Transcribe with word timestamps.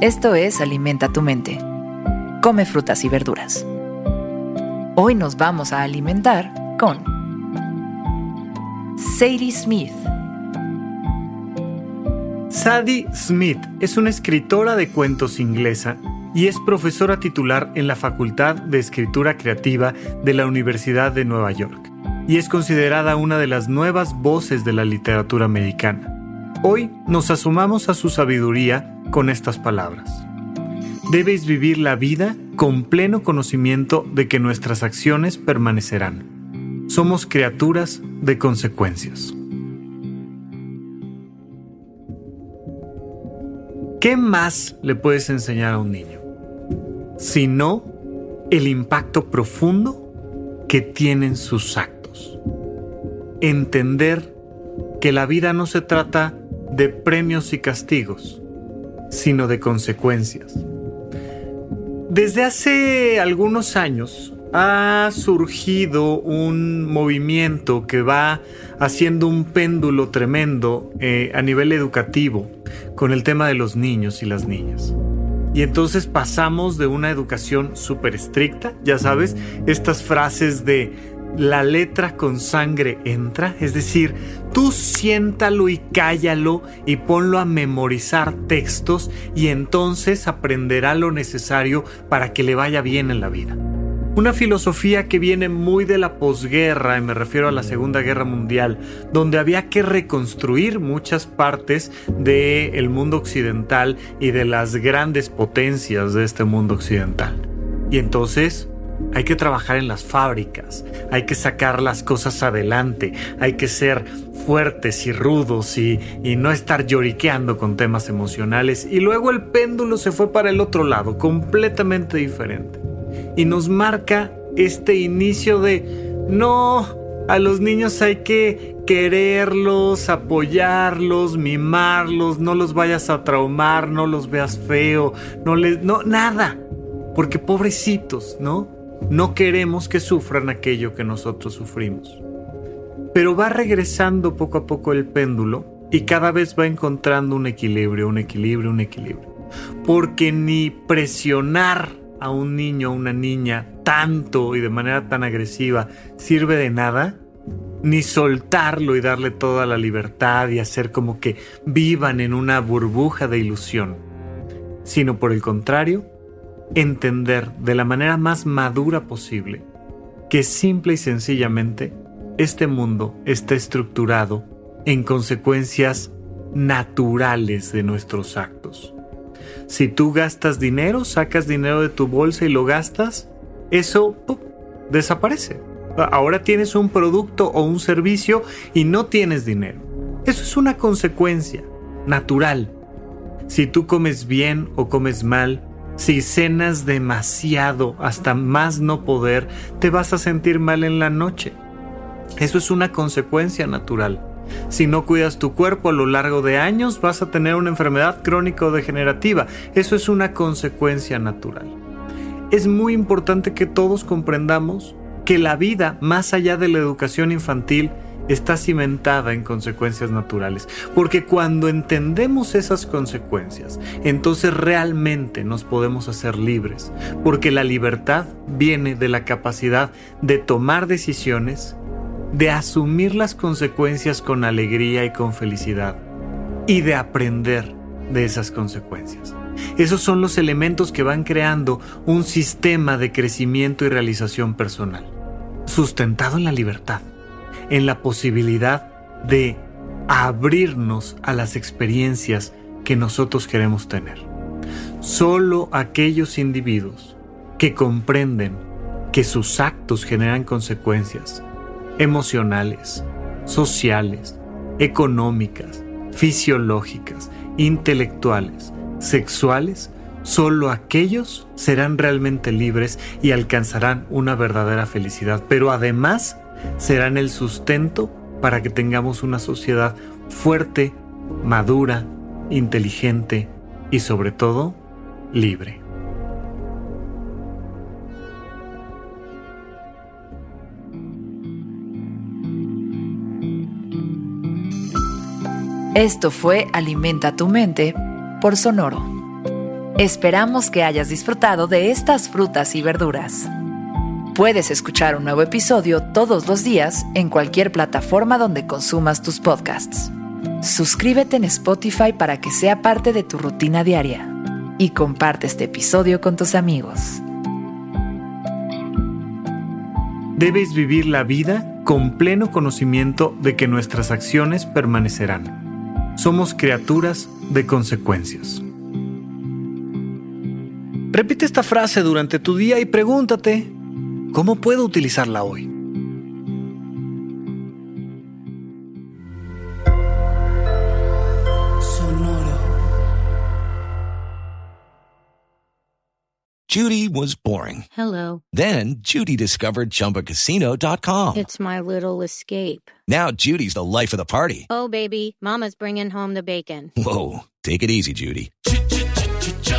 Esto 0.00 0.34
es 0.34 0.60
Alimenta 0.60 1.08
tu 1.08 1.22
mente. 1.22 1.56
Come 2.42 2.66
frutas 2.66 3.04
y 3.04 3.08
verduras. 3.08 3.64
Hoy 4.96 5.14
nos 5.14 5.36
vamos 5.36 5.72
a 5.72 5.82
alimentar 5.82 6.52
con 6.78 6.98
Sadie 9.16 9.52
Smith. 9.52 9.92
Sadie 12.50 13.06
Smith 13.14 13.60
es 13.80 13.96
una 13.96 14.10
escritora 14.10 14.74
de 14.74 14.88
cuentos 14.88 15.38
inglesa 15.38 15.96
y 16.34 16.48
es 16.48 16.56
profesora 16.66 17.20
titular 17.20 17.70
en 17.76 17.86
la 17.86 17.94
Facultad 17.94 18.56
de 18.56 18.80
Escritura 18.80 19.36
Creativa 19.36 19.94
de 20.24 20.34
la 20.34 20.46
Universidad 20.46 21.12
de 21.12 21.24
Nueva 21.24 21.52
York 21.52 21.90
y 22.26 22.38
es 22.38 22.48
considerada 22.48 23.14
una 23.16 23.38
de 23.38 23.46
las 23.46 23.68
nuevas 23.68 24.12
voces 24.14 24.64
de 24.64 24.72
la 24.72 24.84
literatura 24.84 25.44
americana. 25.44 26.13
Hoy 26.66 26.90
nos 27.06 27.30
asomamos 27.30 27.90
a 27.90 27.94
su 27.94 28.08
sabiduría 28.08 28.98
con 29.10 29.28
estas 29.28 29.58
palabras. 29.58 30.10
Debes 31.12 31.44
vivir 31.44 31.76
la 31.76 31.94
vida 31.94 32.36
con 32.56 32.84
pleno 32.84 33.22
conocimiento 33.22 34.06
de 34.14 34.28
que 34.28 34.38
nuestras 34.38 34.82
acciones 34.82 35.36
permanecerán. 35.36 36.86
Somos 36.88 37.26
criaturas 37.26 38.00
de 38.22 38.38
consecuencias. 38.38 39.34
¿Qué 44.00 44.16
más 44.16 44.76
le 44.82 44.94
puedes 44.94 45.28
enseñar 45.28 45.74
a 45.74 45.78
un 45.78 45.92
niño? 45.92 46.20
Sino 47.18 47.84
el 48.50 48.68
impacto 48.68 49.26
profundo 49.30 50.64
que 50.66 50.80
tienen 50.80 51.36
sus 51.36 51.76
actos. 51.76 52.38
Entender 53.42 54.34
que 55.02 55.12
la 55.12 55.26
vida 55.26 55.52
no 55.52 55.66
se 55.66 55.82
trata 55.82 56.38
de 56.70 56.88
premios 56.88 57.52
y 57.52 57.58
castigos, 57.58 58.40
sino 59.10 59.46
de 59.46 59.60
consecuencias. 59.60 60.54
Desde 62.10 62.44
hace 62.44 63.20
algunos 63.20 63.76
años 63.76 64.32
ha 64.52 65.10
surgido 65.12 66.20
un 66.20 66.84
movimiento 66.84 67.88
que 67.88 68.02
va 68.02 68.40
haciendo 68.78 69.26
un 69.26 69.44
péndulo 69.44 70.10
tremendo 70.10 70.92
eh, 71.00 71.32
a 71.34 71.42
nivel 71.42 71.72
educativo 71.72 72.48
con 72.94 73.12
el 73.12 73.24
tema 73.24 73.48
de 73.48 73.54
los 73.54 73.74
niños 73.74 74.22
y 74.22 74.26
las 74.26 74.46
niñas. 74.46 74.94
Y 75.54 75.62
entonces 75.62 76.06
pasamos 76.06 76.78
de 76.78 76.88
una 76.88 77.10
educación 77.10 77.76
súper 77.76 78.14
estricta, 78.16 78.74
ya 78.84 78.98
sabes, 78.98 79.36
estas 79.66 80.02
frases 80.02 80.64
de 80.64 80.92
la 81.36 81.62
letra 81.62 82.16
con 82.16 82.40
sangre 82.40 82.98
entra, 83.04 83.54
es 83.60 83.74
decir, 83.74 84.14
tú 84.52 84.72
siéntalo 84.72 85.68
y 85.68 85.78
cállalo 85.92 86.62
y 86.86 86.96
ponlo 86.96 87.38
a 87.38 87.44
memorizar 87.44 88.34
textos 88.46 89.10
y 89.34 89.48
entonces 89.48 90.28
aprenderá 90.28 90.94
lo 90.94 91.10
necesario 91.10 91.84
para 92.08 92.32
que 92.32 92.42
le 92.42 92.54
vaya 92.54 92.82
bien 92.82 93.10
en 93.10 93.20
la 93.20 93.28
vida. 93.28 93.56
Una 94.16 94.32
filosofía 94.32 95.08
que 95.08 95.18
viene 95.18 95.48
muy 95.48 95.84
de 95.84 95.98
la 95.98 96.20
posguerra, 96.20 96.96
y 96.96 97.00
me 97.00 97.14
refiero 97.14 97.48
a 97.48 97.52
la 97.52 97.64
Segunda 97.64 98.00
Guerra 98.00 98.24
Mundial, 98.24 98.78
donde 99.12 99.38
había 99.38 99.68
que 99.68 99.82
reconstruir 99.82 100.78
muchas 100.78 101.26
partes 101.26 101.90
del 102.16 102.90
mundo 102.90 103.16
occidental 103.16 103.96
y 104.20 104.30
de 104.30 104.44
las 104.44 104.76
grandes 104.76 105.30
potencias 105.30 106.14
de 106.14 106.22
este 106.22 106.44
mundo 106.44 106.74
occidental. 106.74 107.42
Y 107.90 107.98
entonces 107.98 108.68
hay 109.12 109.24
que 109.24 109.36
trabajar 109.36 109.76
en 109.76 109.88
las 109.88 110.02
fábricas, 110.04 110.84
hay 111.10 111.24
que 111.24 111.34
sacar 111.34 111.82
las 111.82 112.02
cosas 112.02 112.42
adelante, 112.42 113.12
hay 113.40 113.54
que 113.54 113.68
ser 113.68 114.04
fuertes 114.46 115.06
y 115.06 115.12
rudos 115.12 115.78
y, 115.78 115.98
no 116.36 116.50
estar 116.50 116.86
lloriqueando 116.86 117.56
con 117.56 117.76
temas 117.76 118.08
emocionales. 118.08 118.86
Y 118.90 119.00
luego 119.00 119.30
el 119.30 119.42
péndulo 119.42 119.96
se 119.96 120.12
fue 120.12 120.32
para 120.32 120.50
el 120.50 120.60
otro 120.60 120.84
lado, 120.84 121.16
completamente 121.16 122.18
diferente. 122.18 122.80
Y 123.36 123.44
nos 123.44 123.68
marca 123.68 124.32
este 124.56 124.96
inicio 124.96 125.60
de, 125.60 126.16
no, 126.28 126.86
a 127.28 127.38
los 127.38 127.60
niños 127.60 128.02
hay 128.02 128.16
que 128.16 128.76
quererlos, 128.86 130.08
apoyarlos, 130.08 131.38
mimarlos, 131.38 132.38
no 132.38 132.54
los 132.54 132.74
vayas 132.74 133.08
a 133.08 133.24
traumar, 133.24 133.88
no 133.88 134.06
los 134.06 134.28
veas 134.28 134.58
feo, 134.58 135.14
no 135.44 135.56
les, 135.56 135.82
no, 135.82 136.02
nada. 136.02 136.58
Porque 137.14 137.38
pobrecitos, 137.38 138.36
¿no? 138.40 138.68
No 139.10 139.34
queremos 139.34 139.88
que 139.88 140.00
sufran 140.00 140.48
aquello 140.48 140.94
que 140.94 141.04
nosotros 141.04 141.54
sufrimos. 141.54 142.18
Pero 143.12 143.36
va 143.36 143.48
regresando 143.48 144.36
poco 144.36 144.58
a 144.58 144.66
poco 144.66 144.92
el 144.92 145.06
péndulo 145.06 145.66
y 145.92 146.02
cada 146.02 146.32
vez 146.32 146.56
va 146.58 146.66
encontrando 146.66 147.36
un 147.36 147.46
equilibrio, 147.46 148.08
un 148.08 148.18
equilibrio, 148.18 148.70
un 148.70 148.80
equilibrio. 148.80 149.34
Porque 149.84 150.32
ni 150.32 150.70
presionar 150.70 151.90
a 152.20 152.30
un 152.30 152.56
niño 152.56 152.90
o 152.90 152.94
una 152.94 153.12
niña 153.12 153.68
tanto 153.84 154.56
y 154.56 154.60
de 154.60 154.70
manera 154.70 155.08
tan 155.08 155.22
agresiva 155.22 155.88
sirve 156.16 156.56
de 156.56 156.70
nada, 156.70 157.16
ni 157.82 158.02
soltarlo 158.02 158.96
y 158.96 159.02
darle 159.02 159.30
toda 159.30 159.66
la 159.66 159.76
libertad 159.76 160.48
y 160.48 160.58
hacer 160.58 160.90
como 160.90 161.20
que 161.20 161.36
vivan 161.66 162.20
en 162.20 162.32
una 162.32 162.60
burbuja 162.60 163.28
de 163.28 163.38
ilusión, 163.38 163.96
sino 164.82 165.18
por 165.18 165.32
el 165.32 165.42
contrario, 165.42 166.06
entender 166.74 167.52
de 167.58 167.74
la 167.74 167.84
manera 167.84 168.16
más 168.16 168.46
madura 168.46 169.02
posible 169.06 169.62
que 170.30 170.42
simple 170.42 170.94
y 170.94 170.96
sencillamente 170.96 171.92
este 172.38 172.66
mundo 172.66 173.14
está 173.24 173.54
estructurado 173.54 174.44
en 174.86 175.02
consecuencias 175.02 176.10
naturales 176.54 177.72
de 177.72 177.82
nuestros 177.82 178.36
actos. 178.36 178.94
Si 179.66 179.88
tú 179.88 180.12
gastas 180.12 180.58
dinero, 180.58 181.04
sacas 181.04 181.46
dinero 181.46 181.80
de 181.80 181.88
tu 181.88 182.08
bolsa 182.08 182.44
y 182.44 182.48
lo 182.48 182.64
gastas, 182.64 183.28
eso 183.70 184.16
desaparece. 184.90 185.60
Ahora 185.96 186.42
tienes 186.42 186.74
un 186.74 186.88
producto 186.88 187.50
o 187.50 187.62
un 187.62 187.78
servicio 187.78 188.42
y 188.72 188.84
no 188.84 189.06
tienes 189.06 189.44
dinero. 189.44 189.78
Eso 190.26 190.42
es 190.42 190.56
una 190.56 190.76
consecuencia 190.76 191.62
natural. 192.06 192.70
Si 193.46 193.66
tú 193.66 193.86
comes 193.86 194.26
bien 194.26 194.70
o 194.74 194.88
comes 194.88 195.22
mal, 195.22 195.62
si 195.96 196.22
cenas 196.22 196.86
demasiado 196.86 197.94
hasta 197.98 198.34
más 198.34 198.80
no 198.80 199.04
poder, 199.04 199.48
te 199.80 199.90
vas 199.90 200.12
a 200.12 200.18
sentir 200.18 200.58
mal 200.58 200.84
en 200.84 200.98
la 200.98 201.10
noche. 201.10 201.52
Eso 202.38 202.58
es 202.58 202.70
una 202.70 202.90
consecuencia 202.92 203.66
natural. 203.66 204.20
Si 204.68 204.86
no 204.86 205.06
cuidas 205.06 205.38
tu 205.38 205.52
cuerpo 205.52 205.88
a 205.88 205.92
lo 205.92 206.06
largo 206.06 206.42
de 206.42 206.58
años, 206.58 207.00
vas 207.00 207.22
a 207.22 207.30
tener 207.30 207.54
una 207.54 207.70
enfermedad 207.70 208.22
crónica 208.22 208.66
o 208.66 208.70
degenerativa. 208.70 209.46
Eso 209.74 209.96
es 209.96 210.08
una 210.08 210.32
consecuencia 210.32 211.18
natural. 211.18 211.66
Es 212.50 212.66
muy 212.66 212.92
importante 212.92 213.54
que 213.54 213.66
todos 213.66 214.04
comprendamos 214.04 214.94
que 215.24 215.38
la 215.38 215.56
vida, 215.56 215.96
más 216.00 216.34
allá 216.34 216.56
de 216.56 216.68
la 216.68 216.78
educación 216.78 217.32
infantil, 217.32 217.90
está 218.28 218.56
cimentada 218.56 219.32
en 219.32 219.42
consecuencias 219.42 220.10
naturales. 220.10 220.68
Porque 220.94 221.24
cuando 221.24 221.68
entendemos 221.68 222.54
esas 222.54 222.86
consecuencias, 222.86 223.80
entonces 224.02 224.54
realmente 224.54 225.44
nos 225.44 225.64
podemos 225.64 226.08
hacer 226.08 226.36
libres. 226.36 226.92
Porque 227.22 227.50
la 227.50 227.64
libertad 227.64 228.26
viene 228.46 228.94
de 228.94 229.08
la 229.08 229.24
capacidad 229.24 229.90
de 230.22 230.38
tomar 230.38 230.86
decisiones 230.86 231.76
de 232.32 232.50
asumir 232.50 233.14
las 233.14 233.34
consecuencias 233.34 234.20
con 234.20 234.42
alegría 234.42 235.04
y 235.04 235.12
con 235.12 235.32
felicidad 235.32 235.96
y 236.66 236.80
de 236.80 236.96
aprender 236.96 237.72
de 238.12 238.24
esas 238.24 238.50
consecuencias. 238.50 239.34
Esos 239.78 240.00
son 240.00 240.20
los 240.20 240.36
elementos 240.36 240.90
que 240.90 241.04
van 241.04 241.22
creando 241.22 241.80
un 242.06 242.24
sistema 242.24 242.98
de 242.98 243.12
crecimiento 243.12 243.84
y 243.84 243.88
realización 243.88 244.54
personal, 244.54 245.06
sustentado 245.66 246.36
en 246.36 246.44
la 246.44 246.52
libertad, 246.52 247.02
en 247.70 247.86
la 247.86 248.02
posibilidad 248.02 248.88
de 249.24 249.56
abrirnos 250.08 251.16
a 251.22 251.32
las 251.32 251.56
experiencias 251.56 252.52
que 252.84 252.96
nosotros 252.96 253.46
queremos 253.46 253.88
tener. 253.88 254.18
Solo 255.00 255.68
aquellos 255.72 256.38
individuos 256.38 257.16
que 257.58 257.74
comprenden 257.74 258.56
que 259.12 259.24
sus 259.24 259.60
actos 259.60 260.04
generan 260.04 260.44
consecuencias 260.44 261.42
emocionales, 261.98 263.04
sociales, 263.44 264.36
económicas, 264.78 265.82
fisiológicas, 266.12 267.30
intelectuales, 267.56 268.72
sexuales, 268.98 269.90
solo 270.24 270.70
aquellos 270.70 271.46
serán 271.54 271.96
realmente 271.98 272.50
libres 272.50 272.98
y 273.22 273.30
alcanzarán 273.30 274.06
una 274.10 274.34
verdadera 274.34 274.86
felicidad, 274.86 275.44
pero 275.48 275.70
además 275.70 276.36
serán 276.78 277.16
el 277.16 277.30
sustento 277.30 278.10
para 278.42 278.62
que 278.62 278.70
tengamos 278.70 279.22
una 279.22 279.38
sociedad 279.38 279.94
fuerte, 280.28 280.92
madura, 281.44 282.04
inteligente 282.50 283.48
y 283.90 284.00
sobre 284.00 284.32
todo 284.32 284.74
libre. 285.32 285.80
Esto 295.94 296.32
fue 296.32 296.66
Alimenta 296.72 297.36
tu 297.36 297.46
mente 297.46 297.94
por 298.40 298.56
Sonoro. 298.56 299.13
Esperamos 299.98 300.72
que 300.72 300.82
hayas 300.82 301.08
disfrutado 301.08 301.68
de 301.68 301.92
estas 301.92 302.28
frutas 302.28 302.74
y 302.74 302.82
verduras. 302.82 303.48
Puedes 304.34 304.72
escuchar 304.72 305.14
un 305.14 305.22
nuevo 305.22 305.40
episodio 305.40 306.02
todos 306.12 306.48
los 306.48 306.64
días 306.64 307.06
en 307.14 307.28
cualquier 307.28 307.70
plataforma 307.70 308.36
donde 308.36 308.66
consumas 308.66 309.22
tus 309.22 309.38
podcasts. 309.38 310.10
Suscríbete 310.62 311.36
en 311.36 311.44
Spotify 311.44 312.12
para 312.12 312.40
que 312.40 312.50
sea 312.50 312.82
parte 312.82 313.12
de 313.12 313.22
tu 313.22 313.38
rutina 313.38 313.84
diaria 313.84 314.28
y 314.78 314.90
comparte 314.90 315.46
este 315.46 315.64
episodio 315.64 316.20
con 316.20 316.34
tus 316.34 316.56
amigos. 316.56 317.22
Debes 320.36 320.74
vivir 320.74 321.06
la 321.06 321.22
vida 321.22 321.82
con 321.84 322.18
pleno 322.18 322.50
conocimiento 322.50 323.32
de 323.40 323.54
que 323.54 323.68
nuestras 323.68 324.10
acciones 324.10 324.66
permanecerán 324.66 326.16
somos 326.16 326.54
criaturas 326.54 327.28
de 327.50 327.66
consecuencias. 327.66 328.63
Repite 331.14 331.44
esta 331.44 331.62
frase 331.62 332.02
durante 332.02 332.40
tu 332.40 332.56
día 332.56 332.80
y 332.80 332.86
pregúntate, 332.86 333.72
¿cómo 334.32 334.56
puedo 334.56 334.84
utilizarla 334.84 335.44
hoy? 335.44 335.70
Judy 346.68 347.06
was 347.06 347.36
boring. 347.36 347.84
Hello. 347.92 348.42
Then 348.52 348.96
Judy 348.98 349.36
discovered 349.36 349.90
ChumbaCasino.com. 349.90 351.36
It's 351.36 351.60
my 351.60 351.78
little 351.78 352.22
escape. 352.22 352.90
Now 353.06 353.30
Judy's 353.30 353.74
the 353.74 353.84
life 353.84 354.12
of 354.12 354.16
the 354.16 354.24
party. 354.24 354.66
Oh, 354.68 354.88
baby, 354.88 355.36
Mama's 355.40 355.76
bringing 355.76 356.10
home 356.10 356.34
the 356.34 356.42
bacon. 356.42 356.90
Whoa, 356.96 357.44
take 357.62 357.84
it 357.84 357.90
easy, 357.92 358.12
Judy. 358.12 358.50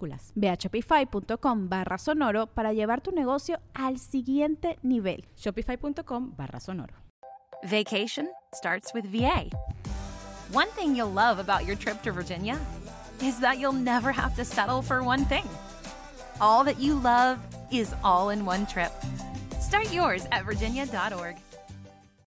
minúsculas. 0.00 0.32
Ve 0.34 0.48
a 0.48 0.56
shopify.com 0.56 1.68
barra 1.68 1.98
sonoro 1.98 2.46
para 2.46 2.72
llevar 2.72 3.00
tu 3.00 3.10
negocio 3.12 3.58
al 3.74 3.98
siguiente 3.98 4.78
nivel. 4.82 5.26
Shopify.com 5.36 6.34
barra 6.36 6.60
sonoro. 6.60 6.94
Vacation 7.64 8.28
starts 8.54 8.92
with 8.94 9.04
VA. 9.06 9.50
One 10.52 10.68
thing 10.68 10.96
you'll 10.96 11.12
love 11.12 11.38
about 11.38 11.66
your 11.66 11.76
trip 11.76 12.02
to 12.02 12.12
Virginia 12.12 12.58
is 13.22 13.38
that 13.40 13.58
you'll 13.58 13.72
never 13.72 14.12
have 14.12 14.34
to 14.36 14.44
settle 14.44 14.82
for 14.82 15.02
one 15.02 15.24
thing. 15.26 15.46
All 16.40 16.64
that 16.64 16.80
you 16.80 16.94
love 16.94 17.38
is 17.70 17.94
all 18.02 18.30
in 18.30 18.46
one 18.46 18.66
trip. 18.66 18.92
Start 19.60 19.92
yours 19.92 20.26
at 20.32 20.44
virginia.org. 20.44 21.36